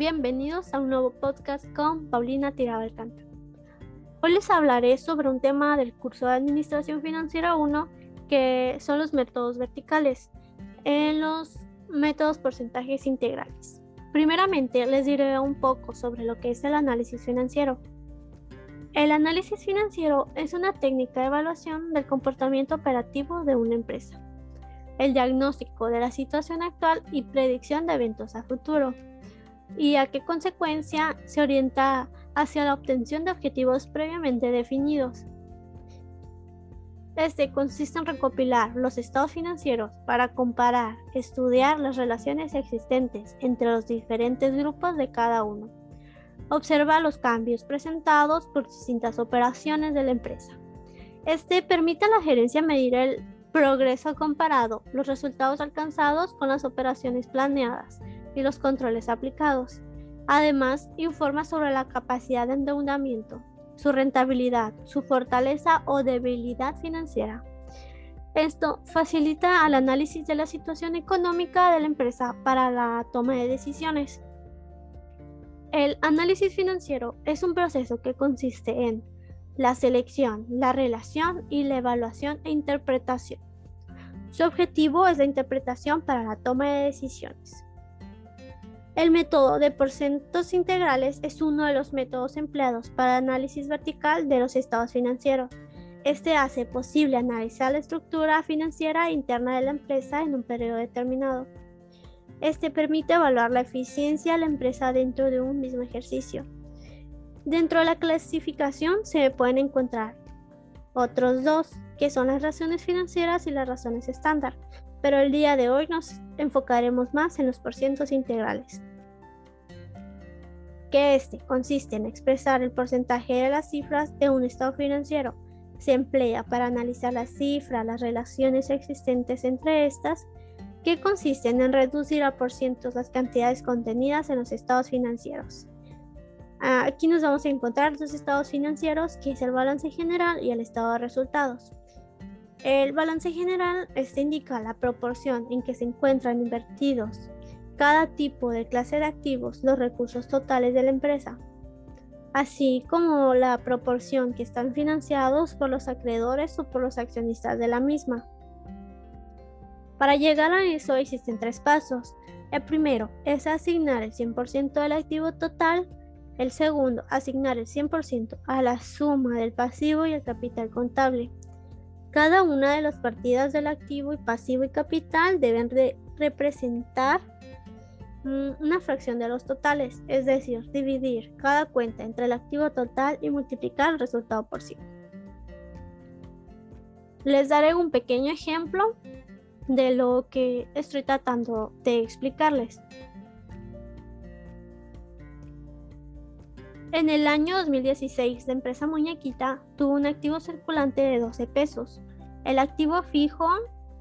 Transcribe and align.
Bienvenidos 0.00 0.72
a 0.72 0.80
un 0.80 0.88
nuevo 0.88 1.10
podcast 1.10 1.66
con 1.76 2.08
Paulina 2.08 2.52
Tirado. 2.52 2.88
Hoy 4.22 4.32
les 4.32 4.48
hablaré 4.48 4.96
sobre 4.96 5.28
un 5.28 5.40
tema 5.40 5.76
del 5.76 5.92
curso 5.92 6.24
de 6.24 6.32
Administración 6.32 7.02
Financiera 7.02 7.54
1 7.54 7.86
que 8.26 8.78
son 8.80 8.98
los 8.98 9.12
métodos 9.12 9.58
verticales 9.58 10.30
en 10.84 11.20
los 11.20 11.54
métodos 11.90 12.38
porcentajes 12.38 13.06
integrales. 13.06 13.82
Primeramente 14.10 14.86
les 14.86 15.04
diré 15.04 15.38
un 15.38 15.60
poco 15.60 15.94
sobre 15.94 16.24
lo 16.24 16.40
que 16.40 16.52
es 16.52 16.64
el 16.64 16.72
análisis 16.72 17.22
financiero. 17.22 17.76
El 18.94 19.12
análisis 19.12 19.62
financiero 19.62 20.28
es 20.34 20.54
una 20.54 20.72
técnica 20.72 21.20
de 21.20 21.26
evaluación 21.26 21.92
del 21.92 22.06
comportamiento 22.06 22.76
operativo 22.76 23.44
de 23.44 23.54
una 23.54 23.74
empresa, 23.74 24.18
el 24.98 25.12
diagnóstico 25.12 25.88
de 25.88 26.00
la 26.00 26.10
situación 26.10 26.62
actual 26.62 27.02
y 27.12 27.20
predicción 27.20 27.86
de 27.86 27.92
eventos 27.92 28.34
a 28.34 28.44
futuro, 28.44 28.94
y 29.76 29.96
a 29.96 30.06
qué 30.06 30.24
consecuencia 30.24 31.16
se 31.24 31.40
orienta 31.40 32.08
hacia 32.34 32.64
la 32.64 32.74
obtención 32.74 33.24
de 33.24 33.32
objetivos 33.32 33.86
previamente 33.86 34.50
definidos. 34.50 35.24
Este 37.16 37.52
consiste 37.52 37.98
en 37.98 38.06
recopilar 38.06 38.74
los 38.76 38.96
estados 38.96 39.32
financieros 39.32 39.90
para 40.06 40.32
comparar, 40.32 40.96
estudiar 41.12 41.78
las 41.80 41.96
relaciones 41.96 42.54
existentes 42.54 43.36
entre 43.40 43.66
los 43.66 43.86
diferentes 43.86 44.56
grupos 44.56 44.96
de 44.96 45.10
cada 45.10 45.42
uno. 45.42 45.68
Observa 46.48 47.00
los 47.00 47.18
cambios 47.18 47.64
presentados 47.64 48.46
por 48.48 48.66
distintas 48.66 49.18
operaciones 49.18 49.92
de 49.92 50.04
la 50.04 50.12
empresa. 50.12 50.52
Este 51.26 51.62
permite 51.62 52.06
a 52.06 52.08
la 52.08 52.22
gerencia 52.22 52.62
medir 52.62 52.94
el 52.94 53.24
progreso 53.52 54.14
comparado, 54.14 54.82
los 54.92 55.06
resultados 55.06 55.60
alcanzados 55.60 56.32
con 56.34 56.48
las 56.48 56.64
operaciones 56.64 57.26
planeadas 57.26 58.00
y 58.34 58.42
los 58.42 58.58
controles 58.58 59.08
aplicados. 59.08 59.80
Además, 60.26 60.90
informa 60.96 61.44
sobre 61.44 61.72
la 61.72 61.88
capacidad 61.88 62.46
de 62.46 62.54
endeudamiento, 62.54 63.42
su 63.76 63.92
rentabilidad, 63.92 64.74
su 64.84 65.02
fortaleza 65.02 65.82
o 65.86 66.02
debilidad 66.02 66.76
financiera. 66.80 67.44
Esto 68.34 68.80
facilita 68.84 69.66
el 69.66 69.74
análisis 69.74 70.24
de 70.26 70.36
la 70.36 70.46
situación 70.46 70.94
económica 70.94 71.72
de 71.72 71.80
la 71.80 71.86
empresa 71.86 72.36
para 72.44 72.70
la 72.70 73.04
toma 73.12 73.34
de 73.34 73.48
decisiones. 73.48 74.20
El 75.72 75.98
análisis 76.00 76.54
financiero 76.54 77.16
es 77.24 77.42
un 77.42 77.54
proceso 77.54 78.00
que 78.00 78.14
consiste 78.14 78.86
en 78.86 79.02
la 79.56 79.74
selección, 79.74 80.46
la 80.48 80.72
relación 80.72 81.44
y 81.50 81.64
la 81.64 81.78
evaluación 81.78 82.40
e 82.44 82.50
interpretación. 82.50 83.40
Su 84.30 84.44
objetivo 84.44 85.08
es 85.08 85.18
la 85.18 85.24
interpretación 85.24 86.02
para 86.02 86.22
la 86.22 86.36
toma 86.36 86.68
de 86.70 86.84
decisiones. 86.84 87.64
El 88.96 89.10
método 89.12 89.58
de 89.58 89.70
porcentos 89.70 90.52
integrales 90.52 91.20
es 91.22 91.40
uno 91.40 91.64
de 91.64 91.74
los 91.74 91.92
métodos 91.92 92.36
empleados 92.36 92.90
para 92.90 93.16
análisis 93.16 93.68
vertical 93.68 94.28
de 94.28 94.40
los 94.40 94.56
estados 94.56 94.92
financieros. 94.92 95.50
Este 96.04 96.36
hace 96.36 96.64
posible 96.64 97.16
analizar 97.16 97.72
la 97.72 97.78
estructura 97.78 98.42
financiera 98.42 99.10
interna 99.10 99.56
de 99.56 99.62
la 99.62 99.70
empresa 99.70 100.22
en 100.22 100.34
un 100.34 100.42
periodo 100.42 100.76
determinado. 100.76 101.46
Este 102.40 102.70
permite 102.70 103.14
evaluar 103.14 103.50
la 103.50 103.60
eficiencia 103.60 104.32
de 104.32 104.38
la 104.38 104.46
empresa 104.46 104.92
dentro 104.92 105.30
de 105.30 105.40
un 105.40 105.60
mismo 105.60 105.82
ejercicio. 105.82 106.44
Dentro 107.44 107.80
de 107.80 107.84
la 107.84 107.96
clasificación 107.96 109.04
se 109.04 109.30
pueden 109.30 109.58
encontrar 109.58 110.16
otros 110.94 111.44
dos, 111.44 111.70
que 111.98 112.10
son 112.10 112.26
las 112.26 112.42
razones 112.42 112.84
financieras 112.84 113.46
y 113.46 113.50
las 113.50 113.68
razones 113.68 114.08
estándar, 114.08 114.56
pero 115.02 115.18
el 115.18 115.32
día 115.32 115.56
de 115.56 115.70
hoy 115.70 115.86
nos 115.88 116.20
enfocaremos 116.36 117.12
más 117.14 117.38
en 117.38 117.46
los 117.46 117.58
porcientos 117.58 118.12
integrales 118.12 118.80
que 120.90 121.14
este 121.14 121.38
consiste 121.38 121.96
en 121.96 122.06
expresar 122.06 122.62
el 122.62 122.72
porcentaje 122.72 123.34
de 123.34 123.50
las 123.50 123.70
cifras 123.70 124.18
de 124.18 124.28
un 124.28 124.44
estado 124.44 124.72
financiero. 124.72 125.34
Se 125.78 125.92
emplea 125.92 126.42
para 126.42 126.66
analizar 126.66 127.12
las 127.12 127.30
cifras, 127.30 127.86
las 127.86 128.00
relaciones 128.00 128.70
existentes 128.70 129.44
entre 129.44 129.86
estas, 129.86 130.26
que 130.82 131.00
consisten 131.00 131.60
en 131.60 131.72
reducir 131.72 132.22
a 132.22 132.36
por 132.36 132.52
cientos 132.52 132.94
las 132.94 133.10
cantidades 133.10 133.62
contenidas 133.62 134.30
en 134.30 134.38
los 134.38 134.52
estados 134.52 134.90
financieros. 134.90 135.66
Aquí 136.58 137.08
nos 137.08 137.22
vamos 137.22 137.46
a 137.46 137.48
encontrar 137.48 137.96
dos 137.96 138.12
estados 138.12 138.50
financieros, 138.50 139.16
que 139.18 139.30
es 139.30 139.40
el 139.40 139.52
balance 139.52 139.88
general 139.90 140.42
y 140.42 140.50
el 140.50 140.60
estado 140.60 140.92
de 140.92 140.98
resultados. 140.98 141.72
El 142.64 142.92
balance 142.92 143.30
general 143.32 143.88
este 143.94 144.20
indica 144.20 144.60
la 144.60 144.74
proporción 144.74 145.46
en 145.50 145.62
que 145.62 145.74
se 145.74 145.84
encuentran 145.84 146.42
invertidos 146.42 147.30
cada 147.76 148.08
tipo 148.08 148.50
de 148.50 148.68
clase 148.68 148.96
de 148.96 149.06
activos 149.06 149.64
los 149.64 149.78
recursos 149.78 150.28
totales 150.28 150.74
de 150.74 150.82
la 150.82 150.90
empresa, 150.90 151.38
así 152.34 152.84
como 152.90 153.32
la 153.32 153.56
proporción 153.64 154.34
que 154.34 154.42
están 154.42 154.74
financiados 154.74 155.54
por 155.54 155.70
los 155.70 155.88
acreedores 155.88 156.58
o 156.58 156.68
por 156.68 156.82
los 156.82 156.98
accionistas 156.98 157.58
de 157.58 157.68
la 157.68 157.80
misma. 157.80 158.26
Para 159.96 160.16
llegar 160.16 160.52
a 160.52 160.64
eso 160.64 160.94
existen 160.96 161.38
tres 161.38 161.60
pasos. 161.60 162.14
El 162.52 162.62
primero 162.62 163.10
es 163.24 163.46
asignar 163.46 164.02
el 164.02 164.12
100% 164.12 164.72
del 164.72 164.92
activo 164.92 165.32
total. 165.32 165.88
El 166.36 166.50
segundo, 166.50 167.04
asignar 167.08 167.56
el 167.56 167.66
100% 167.66 168.38
a 168.46 168.60
la 168.60 168.78
suma 168.78 169.36
del 169.36 169.52
pasivo 169.52 170.04
y 170.04 170.12
el 170.12 170.22
capital 170.22 170.68
contable. 170.68 171.30
Cada 172.10 172.42
una 172.42 172.74
de 172.74 172.82
las 172.82 172.96
partidas 172.96 173.52
del 173.52 173.66
activo 173.66 174.12
y 174.12 174.16
pasivo 174.16 174.64
y 174.64 174.68
capital 174.68 175.40
deben 175.40 175.70
representar 176.16 177.20
una 178.24 178.80
fracción 178.80 179.18
de 179.18 179.28
los 179.28 179.44
totales, 179.44 180.02
es 180.08 180.26
decir, 180.26 180.70
dividir 180.72 181.34
cada 181.36 181.66
cuenta 181.66 182.02
entre 182.02 182.26
el 182.26 182.32
activo 182.32 182.70
total 182.70 183.18
y 183.22 183.30
multiplicar 183.30 183.94
el 183.94 183.98
resultado 183.98 184.42
por 184.42 184.60
sí. 184.60 184.76
Les 187.24 187.48
daré 187.48 187.74
un 187.74 187.90
pequeño 187.90 188.32
ejemplo 188.32 188.96
de 189.68 189.94
lo 189.94 190.26
que 190.30 190.66
estoy 190.74 191.02
tratando 191.02 191.72
de 191.84 192.00
explicarles. 192.00 192.80
En 196.92 197.08
el 197.08 197.26
año 197.26 197.56
2016, 197.58 198.46
la 198.46 198.52
empresa 198.52 198.86
Muñequita 198.86 199.62
tuvo 199.76 199.94
un 199.94 200.06
activo 200.06 200.40
circulante 200.40 201.02
de 201.02 201.20
12 201.20 201.46
pesos, 201.46 202.00
el 202.44 202.58
activo 202.58 203.02
fijo 203.02 203.48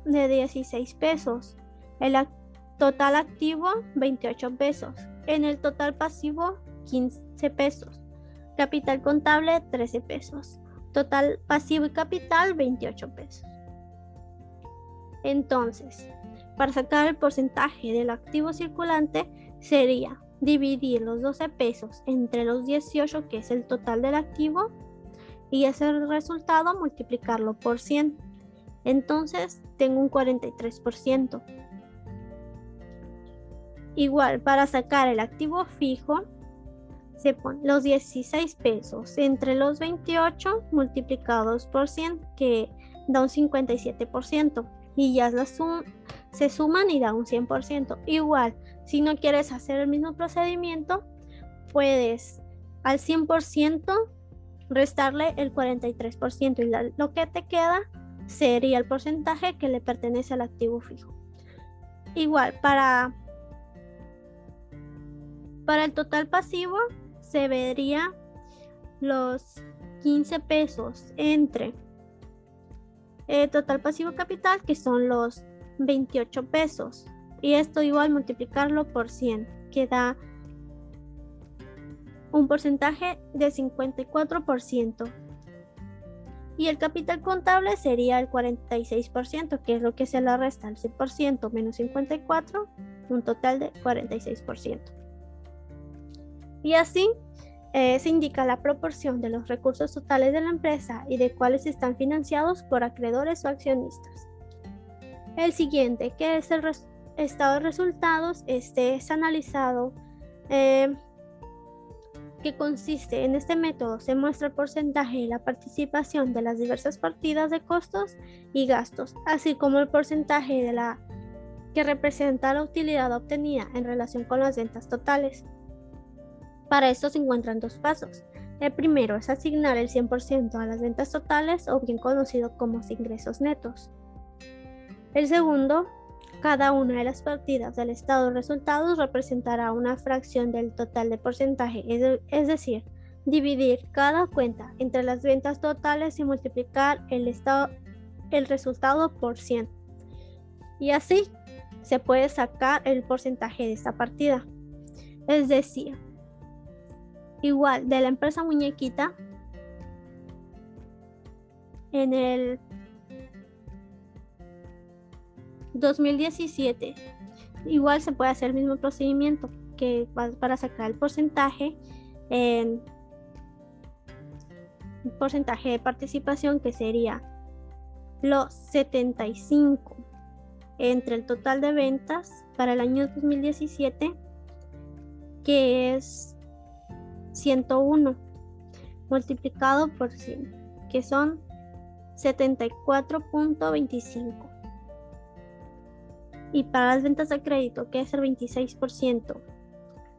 de 0.05 0.27
16 0.27 0.95
pesos, 0.95 1.57
el, 1.99 2.15
Total 2.79 3.17
activo 3.17 3.67
28 3.95 4.55
pesos. 4.55 4.95
En 5.27 5.43
el 5.43 5.57
total 5.57 5.95
pasivo 5.95 6.57
15 6.89 7.49
pesos. 7.49 8.01
Capital 8.55 9.01
contable 9.01 9.61
13 9.69 9.99
pesos. 9.99 10.61
Total 10.93 11.39
pasivo 11.45 11.85
y 11.85 11.89
capital 11.89 12.53
28 12.53 13.13
pesos. 13.15 13.43
Entonces, 15.25 16.07
para 16.55 16.71
sacar 16.71 17.07
el 17.07 17.17
porcentaje 17.17 17.91
del 17.91 18.09
activo 18.09 18.53
circulante 18.53 19.29
sería 19.59 20.21
dividir 20.41 21.01
los 21.01 21.21
12 21.21 21.49
pesos 21.49 22.03
entre 22.05 22.45
los 22.45 22.65
18 22.65 23.27
que 23.27 23.37
es 23.37 23.51
el 23.51 23.65
total 23.65 24.01
del 24.01 24.15
activo 24.15 24.71
y 25.51 25.65
ese 25.65 25.91
resultado 25.91 26.77
multiplicarlo 26.77 27.53
por 27.53 27.79
100. 27.79 28.17
Entonces 28.83 29.61
tengo 29.77 29.99
un 29.99 30.09
43%. 30.09 31.41
Igual, 33.95 34.39
para 34.41 34.67
sacar 34.67 35.07
el 35.07 35.19
activo 35.19 35.65
fijo, 35.65 36.21
se 37.17 37.33
ponen 37.33 37.67
los 37.67 37.83
16 37.83 38.55
pesos 38.55 39.17
entre 39.17 39.55
los 39.55 39.79
28 39.79 40.63
multiplicados 40.71 41.65
por 41.65 41.89
100, 41.89 42.21
que 42.37 42.69
da 43.07 43.21
un 43.21 43.27
57%. 43.27 44.65
Y 44.95 45.13
ya 45.13 45.31
se 46.31 46.49
suman 46.49 46.89
y 46.89 46.99
da 46.99 47.13
un 47.13 47.25
100%. 47.25 47.97
Igual, 48.05 48.55
si 48.85 49.01
no 49.01 49.15
quieres 49.15 49.51
hacer 49.51 49.79
el 49.79 49.87
mismo 49.87 50.13
procedimiento, 50.13 51.03
puedes 51.71 52.41
al 52.83 52.99
100% 52.99 53.93
restarle 54.69 55.33
el 55.37 55.53
43% 55.53 56.59
y 56.59 56.93
lo 56.97 57.13
que 57.13 57.27
te 57.27 57.45
queda 57.45 57.79
sería 58.27 58.77
el 58.77 58.85
porcentaje 58.85 59.57
que 59.57 59.69
le 59.69 59.81
pertenece 59.81 60.33
al 60.33 60.41
activo 60.41 60.79
fijo. 60.79 61.13
Igual, 62.15 62.53
para 62.61 63.13
para 65.65 65.85
el 65.85 65.93
total 65.93 66.27
pasivo 66.27 66.77
se 67.21 67.47
vería 67.47 68.11
los 69.01 69.61
15 70.01 70.39
pesos 70.39 71.13
entre 71.15 71.75
el 73.27 73.51
total 73.51 73.79
pasivo 73.79 74.15
capital 74.15 74.63
que 74.63 74.73
son 74.73 75.07
los 75.07 75.43
28 75.79 76.45
pesos. 76.47 77.05
Y 77.41 77.53
esto 77.53 77.81
igual 77.81 78.11
multiplicarlo 78.11 78.91
por 78.91 79.09
100 79.09 79.47
que 79.71 79.87
da 79.87 80.17
un 82.31 82.47
porcentaje 82.47 83.19
de 83.33 83.47
54% 83.47 85.11
y 86.59 86.67
el 86.67 86.77
capital 86.77 87.21
contable 87.21 87.77
sería 87.77 88.19
el 88.19 88.29
46% 88.29 89.61
que 89.63 89.75
es 89.75 89.81
lo 89.81 89.95
que 89.95 90.05
se 90.05 90.19
le 90.19 90.35
resta 90.35 90.67
al 90.67 90.75
100% 90.75 91.51
menos 91.51 91.77
54 91.77 92.67
un 93.07 93.21
total 93.23 93.59
de 93.59 93.71
46% 93.73 94.79
Y 96.61 96.73
así 96.73 97.09
eh, 97.71 97.97
se 97.99 98.09
indica 98.09 98.45
la 98.45 98.61
proporción 98.61 99.21
de 99.21 99.29
los 99.29 99.47
recursos 99.47 99.93
totales 99.93 100.33
de 100.33 100.41
la 100.41 100.49
empresa 100.49 101.05
y 101.07 101.15
de 101.15 101.33
cuáles 101.33 101.65
están 101.65 101.95
financiados 101.95 102.63
por 102.63 102.83
acreedores 102.83 103.45
o 103.45 103.47
accionistas. 103.47 104.27
El 105.39 105.53
siguiente, 105.53 106.11
que 106.17 106.35
es 106.35 106.51
el 106.51 106.61
estado 107.15 107.53
de 107.53 107.59
resultados, 107.61 108.43
este 108.45 108.95
es 108.95 109.09
analizado 109.09 109.93
eh, 110.49 110.93
que 112.43 112.57
consiste 112.57 113.23
en 113.23 113.35
este 113.35 113.55
método 113.55 114.01
se 114.01 114.15
muestra 114.15 114.47
el 114.47 114.53
porcentaje 114.53 115.15
y 115.15 115.27
la 115.27 115.39
participación 115.39 116.33
de 116.33 116.41
las 116.41 116.57
diversas 116.57 116.97
partidas 116.97 117.51
de 117.51 117.61
costos 117.61 118.17
y 118.51 118.67
gastos, 118.67 119.15
así 119.25 119.55
como 119.55 119.79
el 119.79 119.87
porcentaje 119.87 120.61
de 120.61 120.73
la 120.73 120.99
que 121.73 121.85
representa 121.85 122.53
la 122.53 122.63
utilidad 122.63 123.15
obtenida 123.15 123.65
en 123.73 123.85
relación 123.85 124.25
con 124.25 124.41
las 124.41 124.57
ventas 124.57 124.89
totales. 124.89 125.45
Para 126.67 126.89
esto 126.89 127.09
se 127.09 127.17
encuentran 127.17 127.61
dos 127.61 127.79
pasos. 127.79 128.25
El 128.59 128.73
primero 128.73 129.15
es 129.15 129.29
asignar 129.29 129.77
el 129.77 129.87
100% 129.87 130.55
a 130.55 130.65
las 130.65 130.81
ventas 130.81 131.13
totales 131.13 131.69
o 131.69 131.79
bien 131.79 131.97
conocido 131.97 132.57
como 132.57 132.81
ingresos 132.89 133.39
netos. 133.39 133.89
El 135.13 135.27
segundo, 135.27 135.87
cada 136.41 136.71
una 136.71 136.99
de 136.99 137.03
las 137.03 137.21
partidas 137.21 137.75
del 137.75 137.89
estado 137.89 138.27
de 138.27 138.33
resultados 138.33 138.97
representará 138.97 139.71
una 139.71 139.97
fracción 139.97 140.51
del 140.51 140.73
total 140.73 141.09
de 141.09 141.17
porcentaje, 141.17 141.83
es 142.29 142.47
decir, 142.47 142.83
dividir 143.25 143.79
cada 143.91 144.27
cuenta 144.27 144.73
entre 144.77 145.03
las 145.03 145.21
ventas 145.21 145.59
totales 145.59 146.19
y 146.19 146.23
multiplicar 146.23 147.05
el, 147.09 147.27
estado, 147.27 147.69
el 148.31 148.45
resultado 148.45 149.13
por 149.13 149.37
100. 149.37 149.67
Y 150.79 150.91
así 150.91 151.23
se 151.81 151.99
puede 151.99 152.29
sacar 152.29 152.81
el 152.85 153.03
porcentaje 153.03 153.63
de 153.63 153.73
esta 153.73 153.93
partida. 153.93 154.45
Es 155.27 155.47
decir, 155.47 155.97
igual 157.41 157.89
de 157.89 158.01
la 158.01 158.07
empresa 158.07 158.43
muñequita 158.43 159.13
en 161.91 162.13
el 162.13 162.59
2017 165.79 166.95
igual 167.65 168.01
se 168.01 168.11
puede 168.11 168.31
hacer 168.31 168.49
el 168.49 168.55
mismo 168.55 168.77
procedimiento 168.77 169.49
que 169.77 170.07
para 170.39 170.57
sacar 170.57 170.91
el 170.91 170.97
porcentaje 170.97 171.75
en 172.29 172.81
porcentaje 175.17 175.69
de 175.69 175.79
participación 175.79 176.59
que 176.59 176.71
sería 176.71 177.23
los 178.21 178.53
75 178.53 179.97
entre 180.77 181.15
el 181.15 181.25
total 181.25 181.61
de 181.61 181.73
ventas 181.73 182.31
para 182.57 182.73
el 182.73 182.81
año 182.81 183.07
2017 183.07 184.13
que 185.43 185.95
es 185.95 186.35
101 187.33 188.29
multiplicado 189.09 189.87
por 189.97 190.11
100, 190.11 190.87
que 190.89 191.01
son 191.01 191.39
74.25. 192.15 194.58
Y 196.51 196.63
para 196.63 196.95
las 196.95 197.03
ventas 197.03 197.29
de 197.29 197.41
crédito, 197.41 197.89
que 197.89 198.01
es 198.01 198.13
el 198.13 198.21
26%, 198.21 199.41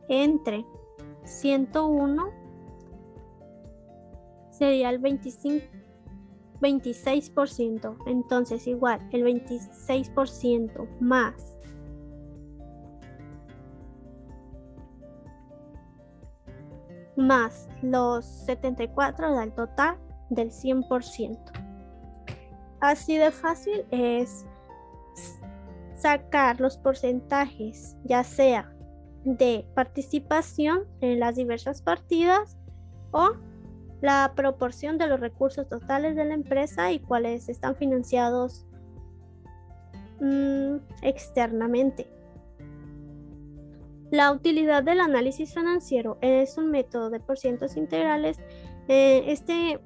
entre 0.09 0.65
101 1.25 2.31
sería 4.50 4.91
el 4.91 4.99
25, 4.99 5.67
26%. 6.61 7.97
Entonces 8.06 8.67
igual, 8.67 9.00
el 9.12 9.25
26% 9.25 10.88
más 11.00 11.50
más 17.21 17.69
los 17.83 18.25
74 18.25 19.35
da 19.35 19.44
el 19.44 19.53
total 19.53 19.99
del 20.31 20.50
100%. 20.50 21.38
Así 22.81 23.19
de 23.19 23.31
fácil 23.31 23.85
es 23.91 24.47
sacar 26.00 26.61
los 26.61 26.79
porcentajes, 26.79 27.97
ya 28.05 28.25
sea 28.25 28.73
de 29.25 29.67
participación 29.75 30.85
en 31.00 31.20
las 31.20 31.37
diversas 31.37 31.82
partidas 31.82 32.56
o 33.11 33.32
la 34.00 34.32
proporción 34.35 34.97
de 34.97 35.06
los 35.06 35.20
recursos 35.20 35.69
totales 35.69 36.17
de 36.17 36.25
la 36.25 36.35
empresa 36.35 36.91
y 36.91 37.00
cuáles 37.00 37.49
están 37.50 37.76
financiados 37.76 38.67
mm, 40.20 40.76
externamente. 41.02 42.06
La 44.11 44.32
utilidad 44.32 44.82
del 44.82 45.00
análisis 45.00 45.55
financiero 45.55 46.19
es 46.20 46.56
un 46.56 46.70
método 46.70 47.11
de 47.11 47.20
porcientos 47.20 47.76
integrales. 47.76 48.38
Eh, 48.88 49.25
este 49.29 49.79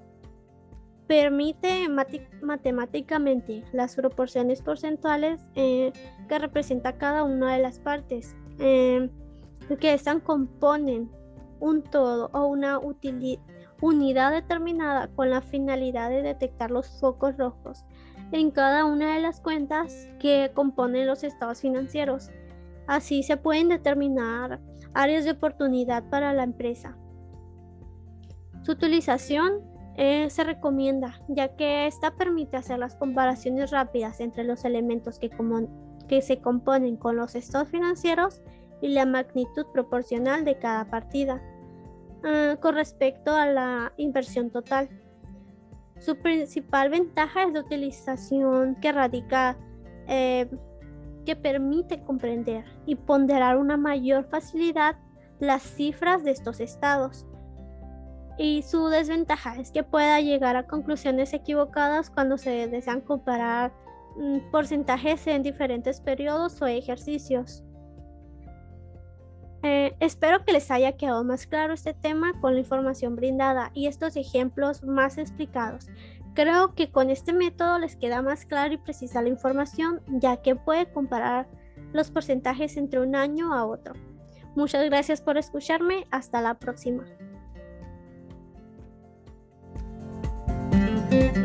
permite 1.07 1.87
matemáticamente 2.43 3.65
las 3.73 3.95
proporciones 3.95 4.63
porcentuales 4.63 5.41
eh, 5.55 5.93
que 6.29 6.39
representa 6.39 6.97
cada 6.97 7.25
una 7.25 7.55
de 7.55 7.63
las 7.63 7.79
partes, 7.79 8.35
eh, 8.59 9.11
que 9.81 9.95
están 9.95 10.21
componen 10.21 11.11
un 11.61 11.83
todo 11.83 12.31
o 12.33 12.47
una 12.47 12.81
unidad 13.81 14.33
determinada 14.33 15.09
con 15.09 15.31
la 15.31 15.41
finalidad 15.41 16.11
de 16.11 16.23
detectar 16.23 16.71
los 16.71 16.89
focos 17.01 17.37
rojos 17.37 17.85
en 18.33 18.51
cada 18.51 18.85
una 18.85 19.15
de 19.15 19.21
las 19.21 19.41
cuentas 19.41 20.09
que 20.19 20.51
componen 20.55 21.07
los 21.07 21.23
estados 21.25 21.61
financieros. 21.61 22.31
Así 22.87 23.23
se 23.23 23.37
pueden 23.37 23.69
determinar 23.69 24.61
áreas 24.93 25.25
de 25.25 25.33
oportunidad 25.33 26.09
para 26.11 26.33
la 26.33 26.43
empresa. 26.43 26.97
Su 28.63 28.73
utilización 28.73 29.74
eh, 29.97 30.29
se 30.29 30.43
recomienda 30.43 31.21
ya 31.29 31.55
que 31.57 31.87
esta 31.87 32.17
permite 32.17 32.57
hacer 32.57 32.79
las 32.79 32.97
comparaciones 32.97 33.71
rápidas 33.71 34.21
entre 34.21 34.45
los 34.45 34.65
elementos 34.65 35.19
que, 35.19 35.31
se 36.23 36.41
componen 36.41 36.97
con 36.97 37.17
los 37.17 37.35
estados 37.35 37.69
financieros 37.69 38.43
y 38.83 38.89
la 38.89 39.07
magnitud 39.07 39.67
proporcional 39.73 40.45
de 40.45 40.59
cada 40.59 40.91
partida 40.91 41.41
ah, 42.25 42.57
con 42.61 42.75
respecto 42.75 43.35
a 43.35 43.47
la 43.47 43.93
inversión 43.97 44.51
total. 44.51 44.89
Su 45.99 46.17
principal 46.17 46.91
ventaja 46.91 47.45
es 47.45 47.53
la 47.53 47.61
utilización 47.61 48.75
que 48.77 48.91
radica 48.93 49.57
eh, 50.09 50.51
que 51.25 51.37
permite 51.37 52.03
comprender 52.03 52.65
y 52.87 52.97
ponderar 52.97 53.57
una 53.57 53.77
mayor 53.77 54.25
facilidad 54.25 54.97
las 55.39 55.63
cifras 55.63 56.25
de 56.25 56.33
estos 56.33 56.61
estados. 56.61 57.27
Y 58.37 58.63
su 58.63 58.89
desventaja 58.89 59.57
es 59.57 59.71
que 59.71 59.83
pueda 59.83 60.21
llegar 60.21 60.57
a 60.57 60.67
conclusiones 60.67 61.33
equivocadas 61.33 62.11
cuando 62.11 62.37
se 62.37 62.67
desean 62.67 63.01
comparar 63.01 63.73
mm, 64.17 64.51
porcentajes 64.51 65.27
en 65.27 65.43
diferentes 65.43 66.01
periodos 66.01 66.61
o 66.61 66.67
ejercicios. 66.67 67.63
Eh, 69.63 69.97
espero 70.01 70.45
que 70.45 70.53
les 70.53 70.71
haya 70.71 70.93
quedado 70.93 71.25
más 71.25 71.47
claro 71.47 71.73
este 71.73 71.95
tema 71.95 72.39
con 72.41 72.53
la 72.53 72.61
información 72.61 73.17
brindada 73.17 73.71
y 73.73 73.87
estos 73.87 74.17
ejemplos 74.17 74.83
más 74.83 75.17
explicados. 75.17 75.87
Creo 76.35 76.75
que 76.75 76.91
con 76.91 77.09
este 77.09 77.33
método 77.33 77.79
les 77.79 77.97
queda 77.97 78.21
más 78.21 78.45
claro 78.45 78.75
y 78.75 78.79
precisa 78.79 79.23
la 79.23 79.31
información, 79.31 80.03
ya 80.09 80.37
que 80.39 80.57
puede 80.57 80.91
comparar 80.93 81.49
los 81.93 82.11
porcentajes 82.11 82.77
entre 82.77 83.01
un 83.01 83.15
año 83.15 83.55
a 83.55 83.65
otro. 83.65 83.95
Muchas 84.55 84.85
gracias 84.85 85.23
por 85.23 85.39
escucharme. 85.39 86.07
Hasta 86.11 86.43
la 86.43 86.59
próxima. 86.59 87.05
Thank 91.15 91.37
you. 91.37 91.44